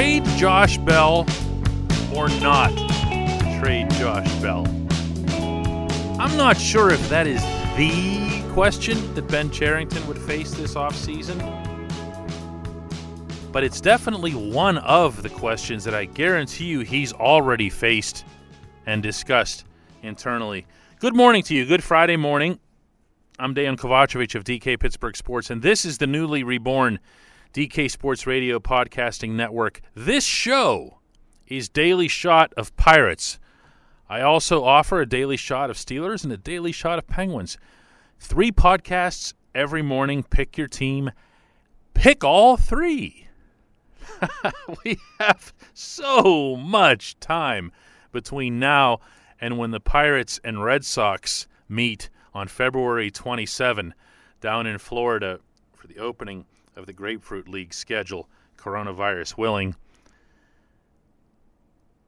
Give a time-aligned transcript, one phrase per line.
[0.00, 1.26] trade Josh Bell
[2.16, 2.70] or not
[3.60, 4.66] trade Josh Bell?
[6.18, 7.42] I'm not sure if that is
[7.76, 11.38] the question that Ben Cherington would face this offseason,
[13.52, 18.24] but it's definitely one of the questions that I guarantee you he's already faced
[18.86, 19.66] and discussed
[20.02, 20.66] internally.
[20.98, 21.66] Good morning to you.
[21.66, 22.58] Good Friday morning.
[23.38, 27.00] I'm Dan Kovacevic of DK Pittsburgh Sports, and this is the newly reborn
[27.52, 29.80] DK Sports Radio Podcasting Network.
[29.92, 31.00] This show
[31.48, 33.40] is Daily Shot of Pirates.
[34.08, 37.58] I also offer a daily shot of Steelers and a daily shot of Penguins.
[38.20, 40.22] Three podcasts every morning.
[40.22, 41.10] Pick your team.
[41.92, 43.26] Pick all three.
[44.84, 47.72] we have so much time
[48.12, 49.00] between now
[49.40, 53.92] and when the Pirates and Red Sox meet on February 27
[54.40, 55.40] down in Florida
[55.74, 56.44] for the opening
[56.80, 59.76] of the Grapefruit League schedule, coronavirus willing.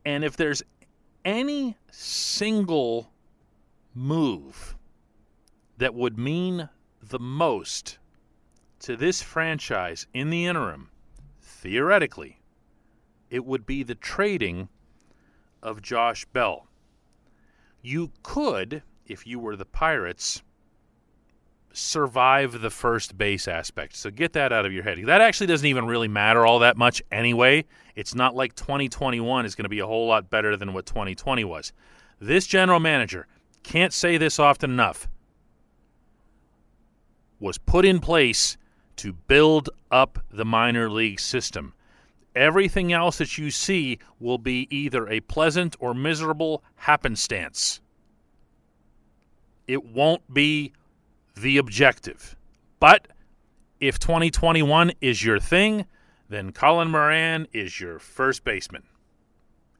[0.05, 0.62] And if there's
[1.25, 3.12] any single
[3.95, 4.75] move
[5.77, 6.69] that would mean
[7.03, 7.98] the most
[8.81, 10.89] to this franchise in the interim,
[11.41, 12.41] theoretically,
[13.31, 14.69] it would be the trading
[15.62, 16.67] of Josh Bell.
[17.83, 20.42] You could, if you were the Pirates,
[21.73, 23.97] survive the first base aspect.
[23.97, 24.98] So get that out of your head.
[25.06, 27.64] That actually doesn't even really matter all that much anyway.
[27.97, 31.45] It's not like 2021 is going to be a whole lot better than what 2020
[31.45, 31.73] was.
[32.20, 33.27] This general manager,
[33.62, 35.09] can't say this often enough,
[37.41, 38.57] was put in place
[38.97, 41.75] to build up the minor league system.
[42.34, 47.81] Everything else that you see will be either a pleasant or miserable happenstance.
[49.67, 50.73] It won't be
[51.35, 52.37] the objective.
[52.81, 53.09] But
[53.81, 55.87] if 2021 is your thing,
[56.29, 58.85] then Colin Moran is your first baseman.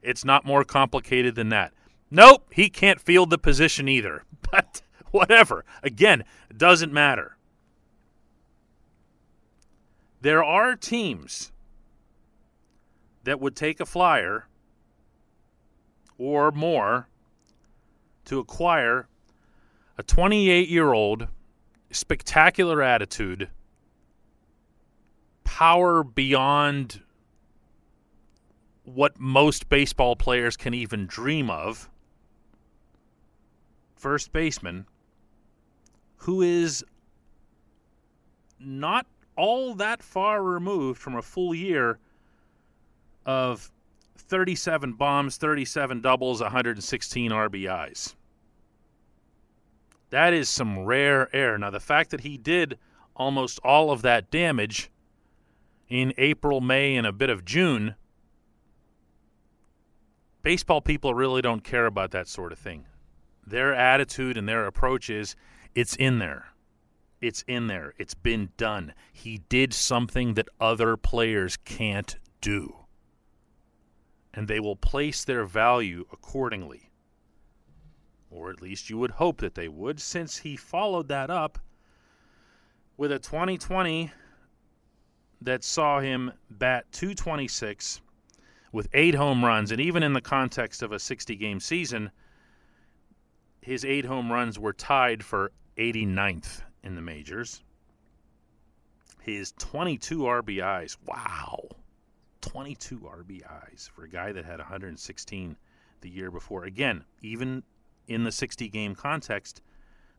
[0.01, 1.73] It's not more complicated than that.
[2.11, 4.23] Nope, he can't field the position either.
[4.51, 5.65] But whatever.
[5.81, 6.25] Again,
[6.55, 7.37] doesn't matter.
[10.21, 11.51] There are teams
[13.23, 14.47] that would take a flyer
[16.19, 17.07] or more
[18.25, 19.07] to acquire
[19.97, 21.27] a 28 year old
[21.93, 23.49] spectacular attitude,
[25.43, 27.01] power beyond
[28.83, 31.89] what most baseball players can even dream of.
[33.95, 34.85] First baseman,
[36.17, 36.83] who is
[38.59, 39.05] not
[39.35, 41.99] all that far removed from a full year
[43.25, 43.71] of
[44.17, 48.15] 37 bombs, 37 doubles, 116 RBIs.
[50.13, 51.57] That is some rare air.
[51.57, 52.77] Now, the fact that he did
[53.15, 54.91] almost all of that damage
[55.89, 57.95] in April, May, and a bit of June,
[60.43, 62.85] baseball people really don't care about that sort of thing.
[63.43, 65.35] Their attitude and their approach is
[65.73, 66.45] it's in there.
[67.19, 67.95] It's in there.
[67.97, 68.93] It's been done.
[69.11, 72.75] He did something that other players can't do.
[74.31, 76.91] And they will place their value accordingly
[78.33, 81.59] or at least you would hope that they would, since he followed that up
[82.97, 84.11] with a 2020
[85.41, 88.01] that saw him bat 226
[88.71, 89.71] with eight home runs.
[89.71, 92.11] And even in the context of a 60 game season,
[93.61, 97.63] his eight home runs were tied for 89th in the majors.
[99.21, 101.69] His 22 RBIs, wow,
[102.41, 105.55] 22 RBIs for a guy that had 116
[106.01, 106.65] the year before.
[106.65, 107.63] Again, even
[108.07, 109.61] in the 60 game context,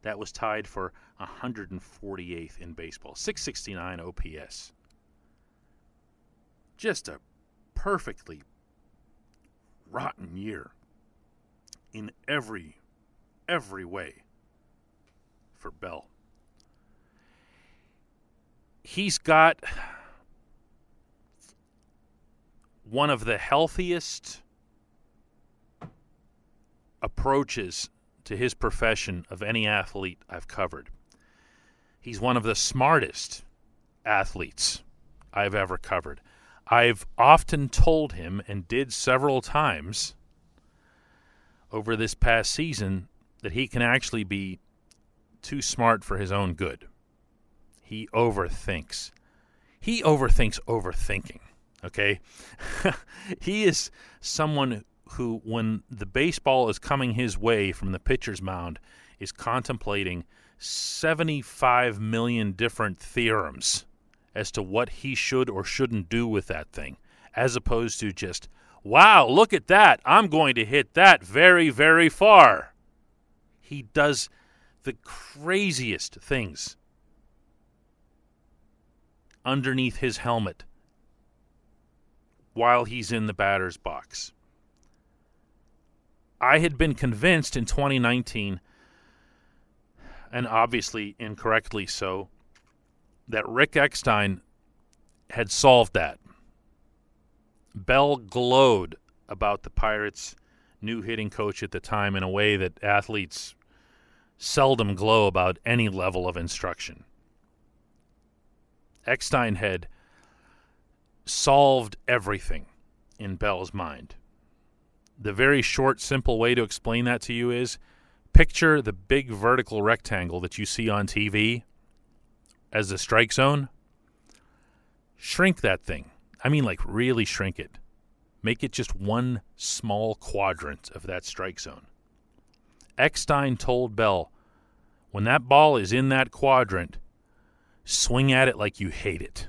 [0.03, 4.73] that was tied for 148th in baseball, 669 OPS.
[6.77, 7.19] Just a
[7.75, 8.43] perfectly
[9.91, 10.73] rotten year
[11.93, 12.77] in every
[13.49, 14.25] every way
[15.59, 16.07] for Bell.
[18.83, 19.63] He's got
[22.89, 24.43] one of the healthiest
[27.05, 27.91] approaches
[28.25, 30.89] to his profession of any athlete I've covered.
[32.01, 33.45] He's one of the smartest
[34.07, 34.83] athletes
[35.33, 36.23] I've ever covered.
[36.67, 40.15] I've often told him, and did several times
[41.71, 43.09] over this past season,
[43.43, 44.59] that he can actually be
[45.43, 46.87] too smart for his own good.
[47.83, 49.11] He overthinks.
[49.79, 51.41] He overthinks overthinking.
[51.85, 52.21] Okay?
[53.43, 53.91] he is
[54.23, 58.79] someone who, when the baseball is coming his way from the pitcher's mound,
[59.19, 60.25] is contemplating
[60.59, 63.85] 75 million different theorems
[64.35, 66.97] as to what he should or shouldn't do with that thing.
[67.37, 68.49] as opposed to just,
[68.83, 70.01] wow, look at that.
[70.05, 72.75] I'm going to hit that very, very far.
[73.61, 74.29] He does
[74.85, 76.77] the craziest things
[79.45, 80.65] underneath his helmet
[82.53, 84.34] while he's in the batter's box.
[86.45, 88.61] I had been convinced in 2019,
[90.31, 92.29] and obviously incorrectly so,
[93.27, 94.43] that Rick Eckstein
[95.31, 96.19] had solved that.
[97.75, 98.97] Bell glowed
[99.27, 100.37] about the Pirates'
[100.83, 103.55] new hitting coach at the time in a way that athletes
[104.37, 107.05] seldom glow about any level of instruction.
[109.07, 109.89] Eckstein had
[111.25, 112.67] solved everything
[113.19, 114.15] in Bell's mind.
[115.19, 117.79] The very short, simple way to explain that to you is
[118.33, 121.63] picture the big vertical rectangle that you see on TV
[122.73, 123.69] as the strike zone.
[125.17, 126.11] Shrink that thing.
[126.43, 127.79] I mean, like, really shrink it.
[128.43, 131.87] Make it just one small quadrant of that strike zone.
[132.99, 134.31] Eckstein told Bell,
[135.11, 136.99] when that ball is in that quadrant,
[137.85, 139.49] swing at it like you hate it.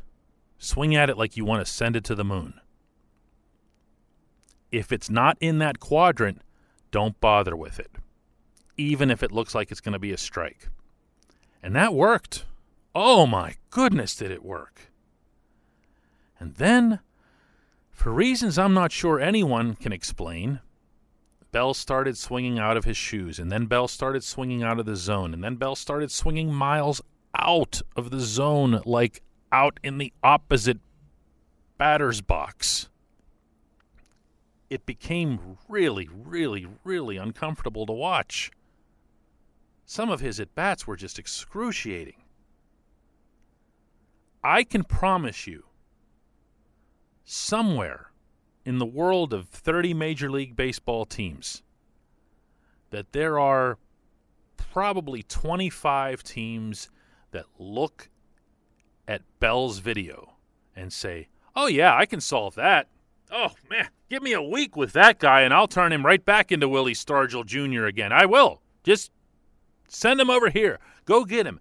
[0.57, 2.53] Swing at it like you want to send it to the moon.
[4.71, 6.41] If it's not in that quadrant,
[6.91, 7.91] don't bother with it,
[8.77, 10.69] even if it looks like it's going to be a strike.
[11.61, 12.45] And that worked.
[12.93, 14.91] Oh my goodness, did it work!
[16.39, 16.99] And then,
[17.91, 20.59] for reasons I'm not sure anyone can explain,
[21.51, 24.95] Bell started swinging out of his shoes, and then Bell started swinging out of the
[24.95, 27.01] zone, and then Bell started swinging miles
[27.33, 29.21] out of the zone, like
[29.51, 30.79] out in the opposite
[31.77, 32.89] batter's box
[34.69, 38.51] it became really, really, really uncomfortable to watch.
[39.85, 42.23] Some of his at bats were just excruciating.
[44.43, 45.65] I can promise you,
[47.23, 48.11] somewhere
[48.63, 51.63] in the world of 30 Major League Baseball teams,
[52.89, 53.77] that there are
[54.57, 56.89] probably 25 teams
[57.31, 58.09] that look
[59.07, 60.33] at Bell's video
[60.75, 62.87] and say, oh, yeah, I can solve that.
[63.31, 66.51] Oh, man, give me a week with that guy and I'll turn him right back
[66.51, 67.85] into Willie Stargell Jr.
[67.85, 68.11] again.
[68.11, 68.61] I will.
[68.83, 69.11] Just
[69.87, 70.79] send him over here.
[71.05, 71.59] Go get him.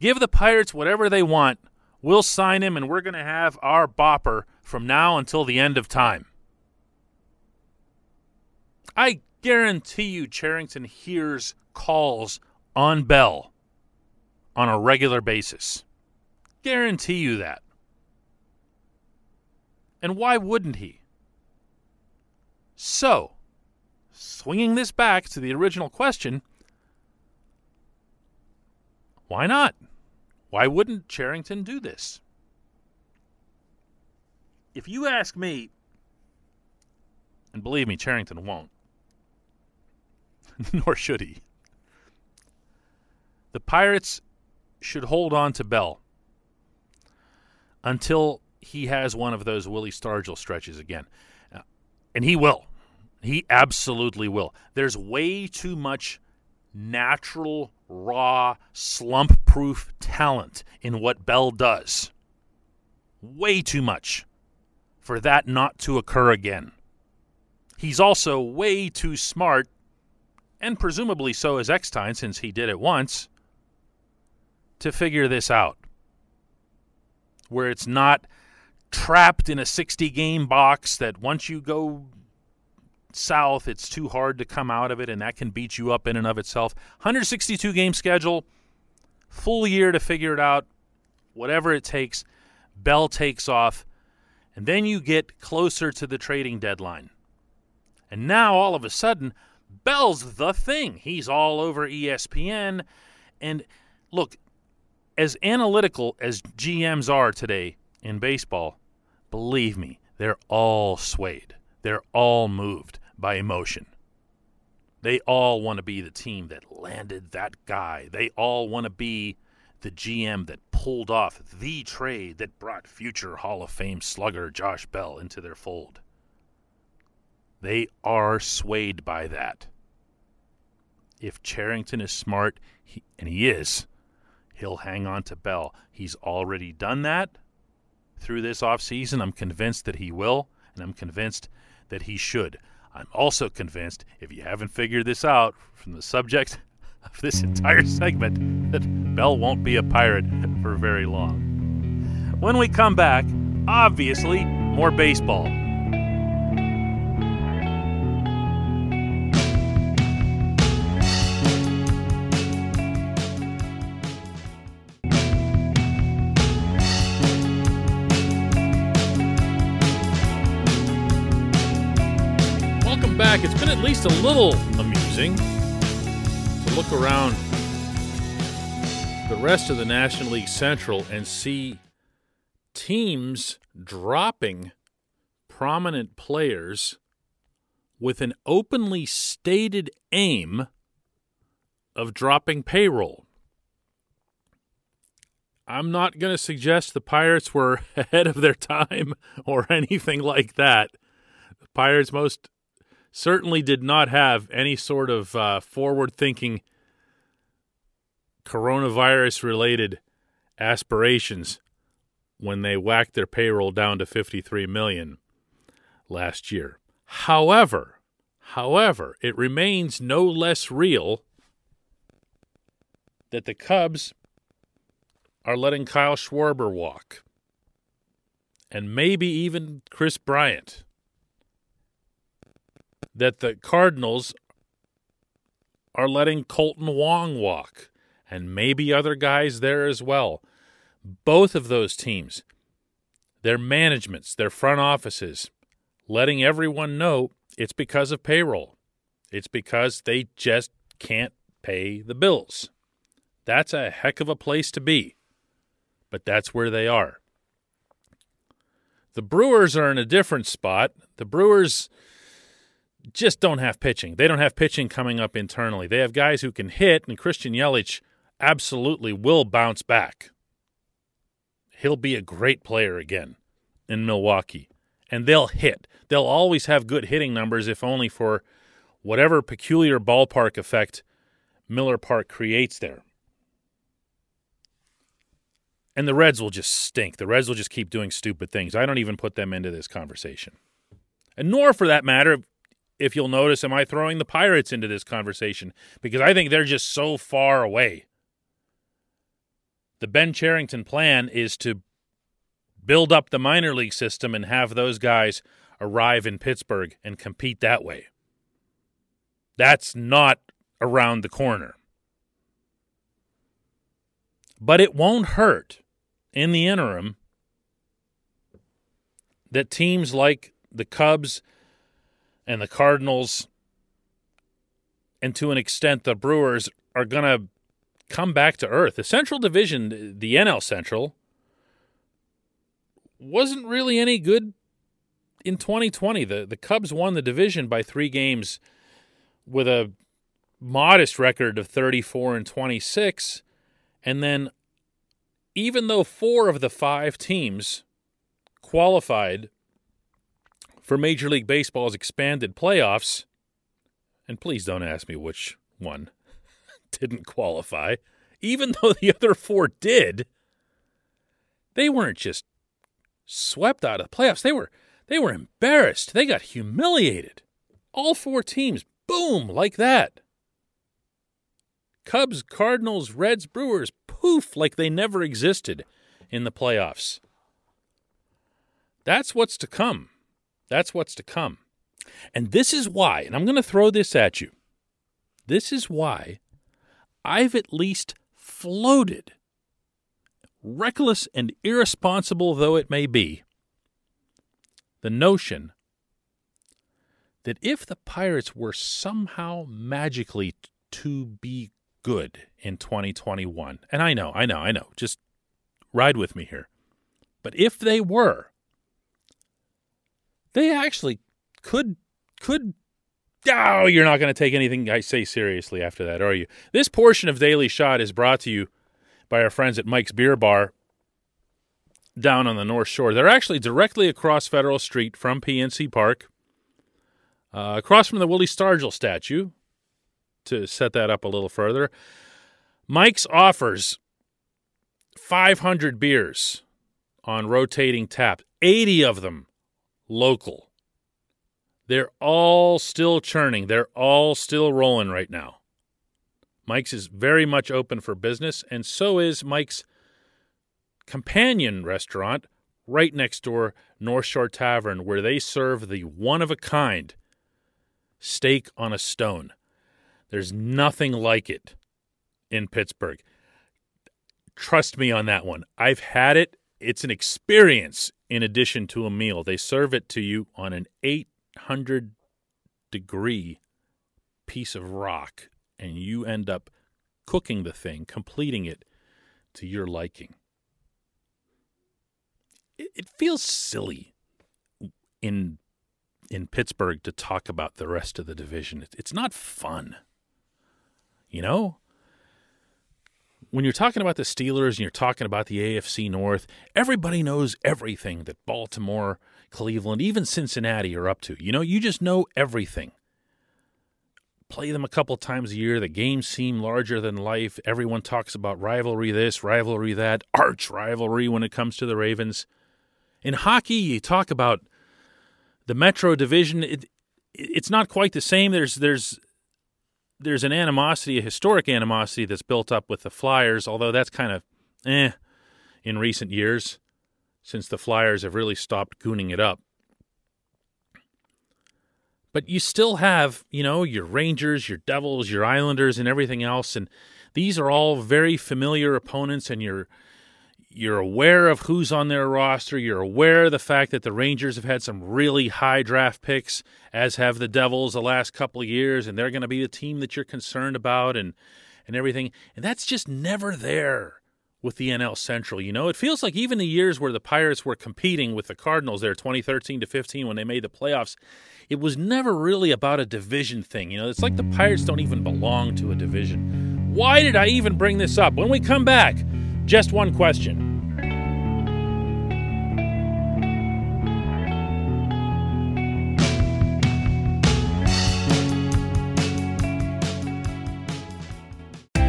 [0.00, 1.60] Give the Pirates whatever they want.
[2.00, 5.78] We'll sign him and we're going to have our bopper from now until the end
[5.78, 6.26] of time.
[8.96, 12.40] I guarantee you Cherington hears calls
[12.74, 13.52] on Bell
[14.56, 15.84] on a regular basis.
[16.62, 17.62] Guarantee you that.
[20.02, 21.00] And why wouldn't he?
[22.74, 23.32] So,
[24.10, 26.42] swinging this back to the original question,
[29.28, 29.74] why not?
[30.50, 32.20] Why wouldn't Cherington do this?
[34.74, 35.70] If you ask me,
[37.54, 38.70] and believe me, Cherington won't,
[40.72, 41.38] nor should he,
[43.52, 44.20] the Pirates
[44.80, 46.00] should hold on to Bell
[47.84, 51.04] until he has one of those Willie Stargell stretches again.
[51.54, 51.60] Uh,
[52.14, 52.64] and he will.
[53.20, 54.54] He absolutely will.
[54.74, 56.20] There's way too much
[56.72, 62.12] natural, raw, slump proof talent in what Bell does.
[63.20, 64.24] Way too much
[65.00, 66.72] for that not to occur again.
[67.76, 69.68] He's also way too smart,
[70.60, 73.28] and presumably so is Eckstein since he did it once,
[74.78, 75.76] to figure this out.
[77.48, 78.26] Where it's not
[78.92, 82.04] trapped in a 60 game box that once you go
[83.12, 86.06] south, it's too hard to come out of it, and that can beat you up
[86.06, 86.74] in and of itself.
[86.98, 88.44] 162 game schedule,
[89.28, 90.66] full year to figure it out,
[91.34, 92.24] whatever it takes.
[92.76, 93.84] Bell takes off,
[94.54, 97.10] and then you get closer to the trading deadline.
[98.10, 99.32] And now all of a sudden,
[99.84, 100.98] Bell's the thing.
[100.98, 102.82] He's all over ESPN.
[103.40, 103.64] And
[104.10, 104.36] look,
[105.16, 108.78] as analytical as GMs are today in baseball,
[109.32, 111.56] Believe me, they're all swayed.
[111.80, 113.86] They're all moved by emotion.
[115.00, 118.10] They all want to be the team that landed that guy.
[118.12, 119.38] They all want to be
[119.80, 124.84] the GM that pulled off the trade that brought future Hall of Fame slugger Josh
[124.84, 126.02] Bell into their fold.
[127.62, 129.66] They are swayed by that.
[131.22, 133.86] If Cherington is smart, he, and he is,
[134.52, 135.74] he'll hang on to Bell.
[135.90, 137.38] He's already done that
[138.22, 139.20] through this offseason.
[139.20, 141.48] I'm convinced that he will, and I'm convinced
[141.88, 142.58] that he should.
[142.94, 146.58] I'm also convinced, if you haven't figured this out from the subject
[147.04, 150.26] of this entire segment, that Bell won't be a pirate
[150.62, 152.36] for very long.
[152.40, 153.24] When we come back,
[153.68, 155.61] obviously, more baseball.
[173.16, 173.44] Back.
[173.44, 177.34] It's been at least a little amusing to look around
[179.28, 181.78] the rest of the National League Central and see
[182.74, 184.72] teams dropping
[185.46, 186.98] prominent players
[188.00, 190.66] with an openly stated aim
[191.94, 193.26] of dropping payroll.
[195.68, 199.14] I'm not going to suggest the Pirates were ahead of their time
[199.44, 200.90] or anything like that.
[201.60, 202.48] The Pirates most
[203.12, 206.62] certainly did not have any sort of uh, forward thinking
[208.44, 210.00] coronavirus related
[210.58, 211.60] aspirations
[212.38, 215.18] when they whacked their payroll down to 53 million
[216.08, 216.78] last year.
[217.04, 218.00] However,
[218.40, 221.22] however, it remains no less real
[223.30, 224.12] that the Cubs
[225.44, 227.22] are letting Kyle Schwarber walk
[228.70, 230.82] and maybe even Kris Bryant.
[233.14, 234.34] That the Cardinals
[235.94, 237.90] are letting Kolten Wong walk
[238.30, 240.42] and maybe other guys there as well.
[241.24, 242.42] Both of those teams,
[243.42, 245.50] their managements, their front offices,
[246.08, 248.76] letting everyone know it's because of payroll.
[249.30, 251.32] It's because they just can't
[251.62, 252.70] pay the bills.
[253.44, 255.16] That's a heck of a place to be,
[256.10, 257.18] but that's where they are.
[259.14, 260.92] The Brewers are in a different spot.
[261.16, 261.90] The Brewers
[263.12, 264.16] just don't have pitching.
[264.16, 265.86] They don't have pitching coming up internally.
[265.86, 268.00] They have guys who can hit, and Christian Yelich
[268.40, 270.30] absolutely will bounce back.
[271.70, 273.36] He'll be a great player again
[273.88, 274.68] in Milwaukee.
[275.10, 275.86] And they'll hit.
[276.08, 278.42] They'll always have good hitting numbers, if only for
[279.02, 281.02] whatever peculiar ballpark effect
[281.68, 283.02] Miller Park creates there.
[285.94, 287.16] And the Reds will just stink.
[287.16, 288.74] The Reds will just keep doing stupid things.
[288.74, 290.54] I don't even put them into this conversation.
[291.36, 292.38] And nor, for that matter,
[293.02, 296.64] if you'll notice, am I throwing the Pirates into this conversation because I think they're
[296.64, 298.06] just so far away
[300.02, 301.80] the Ben Cherington plan is to
[302.84, 305.44] build up the minor league system and have those guys
[305.80, 308.06] arrive in Pittsburgh and compete that way.
[309.56, 310.40] That's not
[310.80, 311.76] around the corner.
[314.60, 315.82] But it won't hurt
[316.32, 317.14] in the interim
[319.52, 321.42] that teams like the Cubs
[322.46, 323.48] and the Cardinals,
[325.20, 327.46] and to an extent the Brewers, are going to
[328.08, 328.96] come back to earth.
[328.96, 331.14] The Central Division, the NL Central,
[333.18, 334.52] wasn't really any good
[335.44, 336.24] in 2020.
[336.24, 338.58] The the Cubs won the division by 3 games
[339.46, 339.92] with a
[340.60, 343.42] modest record of 34 and 26
[344.04, 344.48] and then
[345.56, 347.82] even though 4 of the 5 teams
[348.60, 349.50] qualified
[350.82, 353.24] for Major League Baseball's expanded playoffs,
[354.28, 356.10] and please don't ask me which one
[356.90, 357.96] didn't qualify,
[358.40, 360.26] even though the other four did,
[361.74, 362.44] they weren't just
[363.24, 364.42] swept out of the playoffs.
[364.42, 364.70] They were
[365.06, 366.12] they were embarrassed.
[366.12, 367.42] They got humiliated.
[367.92, 370.20] All four teams, boom, like that.
[372.04, 375.84] Cubs, Cardinals, Reds, Brewers, poof, like they never existed
[376.30, 377.20] in the playoffs.
[379.04, 380.08] That's what's to come.
[380.72, 381.58] That's what's to come.
[382.32, 384.52] And this is why, and I'm going to throw this at you.
[385.46, 386.40] This is why
[387.22, 389.34] I've at least floated,
[390.62, 393.42] reckless and irresponsible though it may be,
[395.02, 395.72] the notion
[397.42, 400.54] that if the Pirates were somehow magically
[400.92, 401.70] to be
[402.02, 405.18] good in 2021, and I know, I know, I know, just
[405.92, 406.70] ride with me here,
[407.42, 408.51] but if they were,
[410.52, 411.18] they actually
[411.62, 411.96] could
[412.40, 412.74] could
[413.48, 416.46] Oh, you're not going to take anything I say seriously after that, are you?
[416.72, 418.68] This portion of Daily Shot is brought to you
[419.28, 420.72] by our friends at Mike's Beer Bar
[422.18, 423.12] down on the North Shore.
[423.12, 426.30] They're actually directly across Federal Street from PNC Park,
[427.52, 429.50] uh, across from the Willie Stargell statue,
[430.44, 431.90] to set that up a little further.
[432.86, 433.98] Mike's offers
[435.16, 436.62] 500 beers
[437.24, 439.46] on rotating tap, 80 of them
[440.12, 440.68] local.
[441.86, 443.66] They're all still churning.
[443.66, 445.58] They're all still rolling right now.
[446.66, 449.82] Mike's is very much open for business, and so is Mike's
[451.06, 452.46] companion restaurant,
[452.86, 457.14] right next door, North Shore Tavern, where they serve the one of a kind
[458.20, 459.52] steak on a stone.
[460.30, 461.74] There's nothing like it
[462.50, 463.20] in Pittsburgh.
[464.54, 465.64] Trust me on that one.
[465.76, 466.56] I've had it.
[466.82, 469.44] It's an experience in addition to a meal.
[469.44, 472.10] They serve it to you on an 800
[472.90, 473.60] degree
[474.46, 475.48] piece of rock,
[475.78, 476.70] and you end up
[477.24, 478.84] cooking the thing, completing it
[479.54, 480.34] to your liking.
[482.76, 484.14] It, it feels silly
[485.20, 485.58] in
[486.30, 488.86] in Pittsburgh to talk about the rest of the division.
[488.96, 489.96] It's not fun.
[491.28, 491.76] You know?
[493.52, 497.54] When you're talking about the Steelers and you're talking about the AFC North, everybody knows
[497.62, 499.18] everything that Baltimore,
[499.50, 501.36] Cleveland, even Cincinnati are up to.
[501.38, 502.92] You know, you just know everything.
[504.48, 505.80] Play them a couple times a year.
[505.80, 507.60] The games seem larger than life.
[507.66, 512.46] Everyone talks about rivalry this, rivalry that, arch rivalry when it comes to the Ravens.
[513.22, 514.60] In hockey, you talk about
[515.66, 516.62] the Metro Division.
[516.62, 516.86] It,
[517.34, 518.50] it's not quite the same.
[518.50, 519.20] There's there's
[520.22, 524.32] there's an animosity, a historic animosity that's built up with the Flyers, although that's kind
[524.32, 524.42] of
[524.86, 525.12] eh
[525.84, 526.78] in recent years
[527.42, 529.60] since the Flyers have really stopped gooning it up.
[532.32, 536.76] But you still have, you know, your Rangers, your Devils, your Islanders, and everything else.
[536.76, 536.88] And
[537.34, 539.88] these are all very familiar opponents, and you're
[540.74, 542.78] you're aware of who's on their roster.
[542.78, 546.62] You're aware of the fact that the Rangers have had some really high draft picks,
[546.92, 549.68] as have the Devils the last couple of years, and they're going to be the
[549.68, 551.34] team that you're concerned about and
[551.86, 552.30] and everything.
[552.54, 554.22] And that's just never there
[554.62, 555.60] with the NL Central.
[555.60, 558.54] You know, it feels like even the years where the Pirates were competing with the
[558.54, 561.16] Cardinals there, 2013 to 15, when they made the playoffs,
[561.68, 563.90] it was never really about a division thing.
[563.90, 566.94] You know, it's like the Pirates don't even belong to a division.
[566.94, 568.34] Why did I even bring this up?
[568.34, 569.16] When we come back,
[569.66, 570.71] just one question.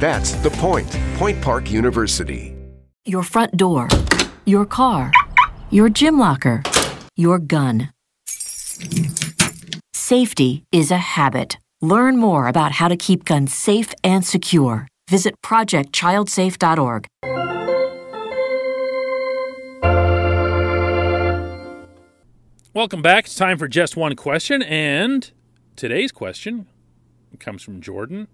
[0.00, 0.90] That's the point.
[1.16, 2.56] Point Park University.
[3.04, 3.86] Your front door,
[4.46, 5.12] your car,
[5.68, 6.62] your gym locker,
[7.16, 7.92] your gun.
[9.92, 11.58] Safety is a habit.
[11.82, 14.88] Learn more about how to keep guns safe and secure.
[15.10, 17.06] Visit projectchildsafe.org.
[22.72, 23.26] Welcome back.
[23.26, 25.30] It's time for just one question, and
[25.76, 26.68] today's question
[27.38, 28.28] comes from Jordan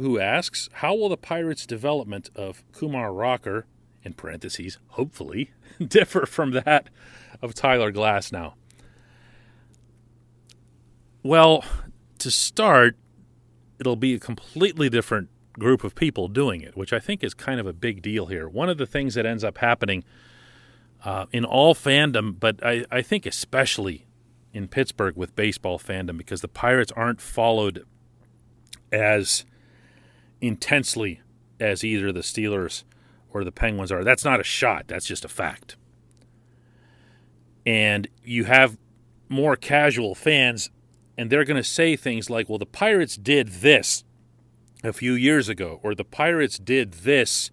[0.00, 3.66] who asks, How will the Pirates' development of Kumar Rocker,
[4.02, 5.52] in parentheses, hopefully,
[5.86, 6.88] differ from that
[7.42, 8.54] of Tyler Glasnow?
[11.22, 11.64] Well,
[12.18, 12.96] to start,
[13.78, 17.60] it'll be a completely different group of people doing it, which I think is kind
[17.60, 18.48] of a big deal here.
[18.48, 20.04] One of the things that ends up happening
[21.04, 24.06] uh, in all fandom, but I, I think especially
[24.52, 27.84] in Pittsburgh with baseball fandom, because the Pirates aren't followed
[28.90, 29.44] as
[30.40, 31.20] intensely
[31.58, 32.84] as either the Steelers
[33.32, 34.02] or the Penguins are.
[34.04, 35.76] That's not a shot, that's just a fact.
[37.66, 38.78] And you have
[39.28, 40.70] more casual fans,
[41.16, 44.04] and they're going to say things like, well, the Pirates did this
[44.82, 47.50] a few years ago, or the Pirates did this.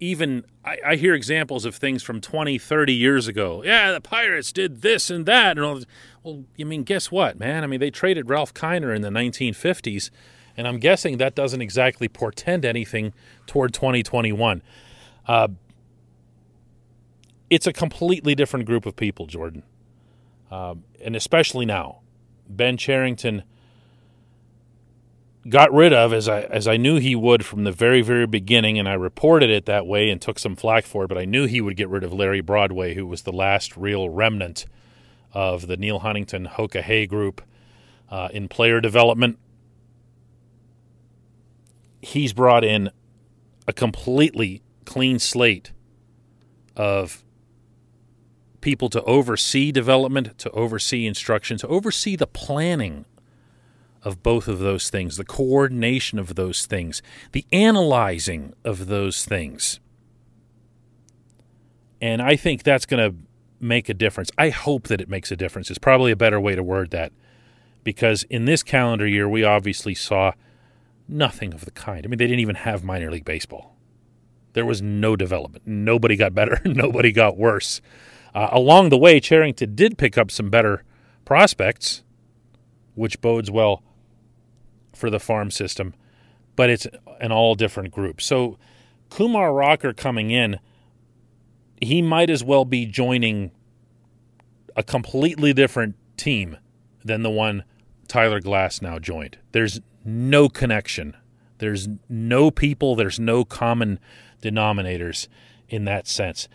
[0.00, 3.62] Even I, I hear examples of things from 20, 30 years ago.
[3.64, 5.58] Yeah, the Pirates did this and that.
[5.58, 5.80] And all.
[6.22, 7.64] Well, you mean, guess what, man?
[7.64, 10.10] I mean, they traded Ralph Kiner in the 1950s
[10.58, 13.14] and I'm guessing that doesn't exactly portend anything
[13.46, 14.60] toward 2021.
[15.24, 15.48] Uh,
[17.48, 19.62] it's a completely different group of people, Jordan.
[20.50, 22.00] Uh, and especially now.
[22.48, 23.44] Ben Cherington
[25.48, 28.80] got rid of, as I, as I knew he would from the very, very beginning,
[28.80, 31.46] and I reported it that way and took some flack for it, but I knew
[31.46, 34.66] he would get rid of Larry Broadway, who was the last real remnant
[35.32, 37.42] of the Neal Huntington Hoka Hay group
[38.10, 39.38] uh, in player development
[42.00, 42.90] he's brought in
[43.66, 45.72] a completely clean slate
[46.76, 47.24] of
[48.60, 53.04] people to oversee development, to oversee instruction, to oversee the planning
[54.02, 59.80] of both of those things, the coordination of those things, the analyzing of those things.
[62.00, 63.18] And I think that's going to
[63.60, 64.30] make a difference.
[64.38, 65.68] I hope that it makes a difference.
[65.68, 67.12] It's probably a better way to word that
[67.82, 70.32] because in this calendar year, we obviously saw
[71.08, 72.04] nothing of the kind.
[72.04, 73.76] I mean, they didn't even have minor league baseball.
[74.52, 75.66] There was no development.
[75.66, 76.60] Nobody got better.
[76.64, 77.80] Nobody got worse.
[78.34, 80.84] Uh, along the way, Cherington did pick up some better
[81.24, 82.02] prospects,
[82.94, 83.82] which bodes well
[84.94, 85.94] for the farm system,
[86.56, 86.86] but it's
[87.20, 88.20] an all different group.
[88.20, 88.58] So
[89.10, 90.58] Kumar Rocker coming in,
[91.80, 93.52] he might as well be joining
[94.76, 96.56] a completely different team
[97.04, 97.64] than the one
[98.08, 99.38] Tyler Glasnow joined.
[99.52, 101.16] There's no connection.
[101.58, 103.98] There's no people, there's no common
[104.42, 105.28] denominators
[105.68, 106.48] in that sense.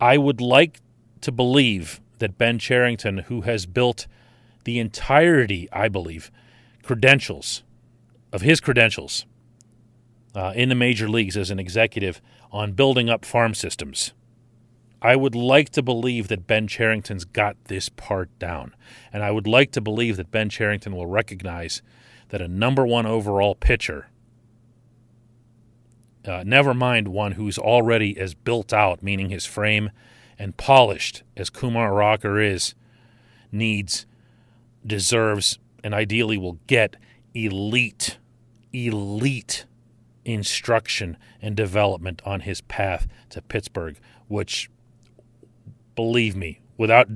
[0.00, 0.80] I would like
[1.20, 4.06] to believe that Ben Cherington, who has built
[4.64, 6.30] the entirety, I believe,
[6.82, 7.62] credentials
[8.32, 9.26] of his credentials
[10.34, 14.12] uh, in the major leagues as an executive on building up farm systems.
[15.00, 18.74] I would like to believe that Ben Cherington's got this part down.
[19.12, 21.82] And I would like to believe that Ben Cherington will recognize
[22.34, 24.08] that a number one overall pitcher,
[26.26, 29.88] uh, never mind one who's already as built out, meaning his frame
[30.36, 32.74] and polished as Kumar Rocker is,
[33.52, 34.04] needs,
[34.84, 36.96] deserves, and ideally will get
[37.34, 38.18] elite,
[38.72, 39.64] elite
[40.24, 44.68] instruction and development on his path to Pittsburgh, which,
[45.94, 47.06] believe me, without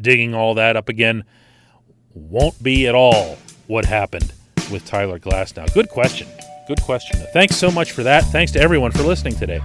[0.00, 1.24] digging all that up again,
[2.14, 4.32] won't be at all what happened
[4.70, 5.72] with Tyler Glasnow?
[5.74, 6.28] Good question.
[6.68, 7.18] Good question.
[7.32, 8.24] Thanks so much for that.
[8.24, 9.60] Thanks to everyone for listening today.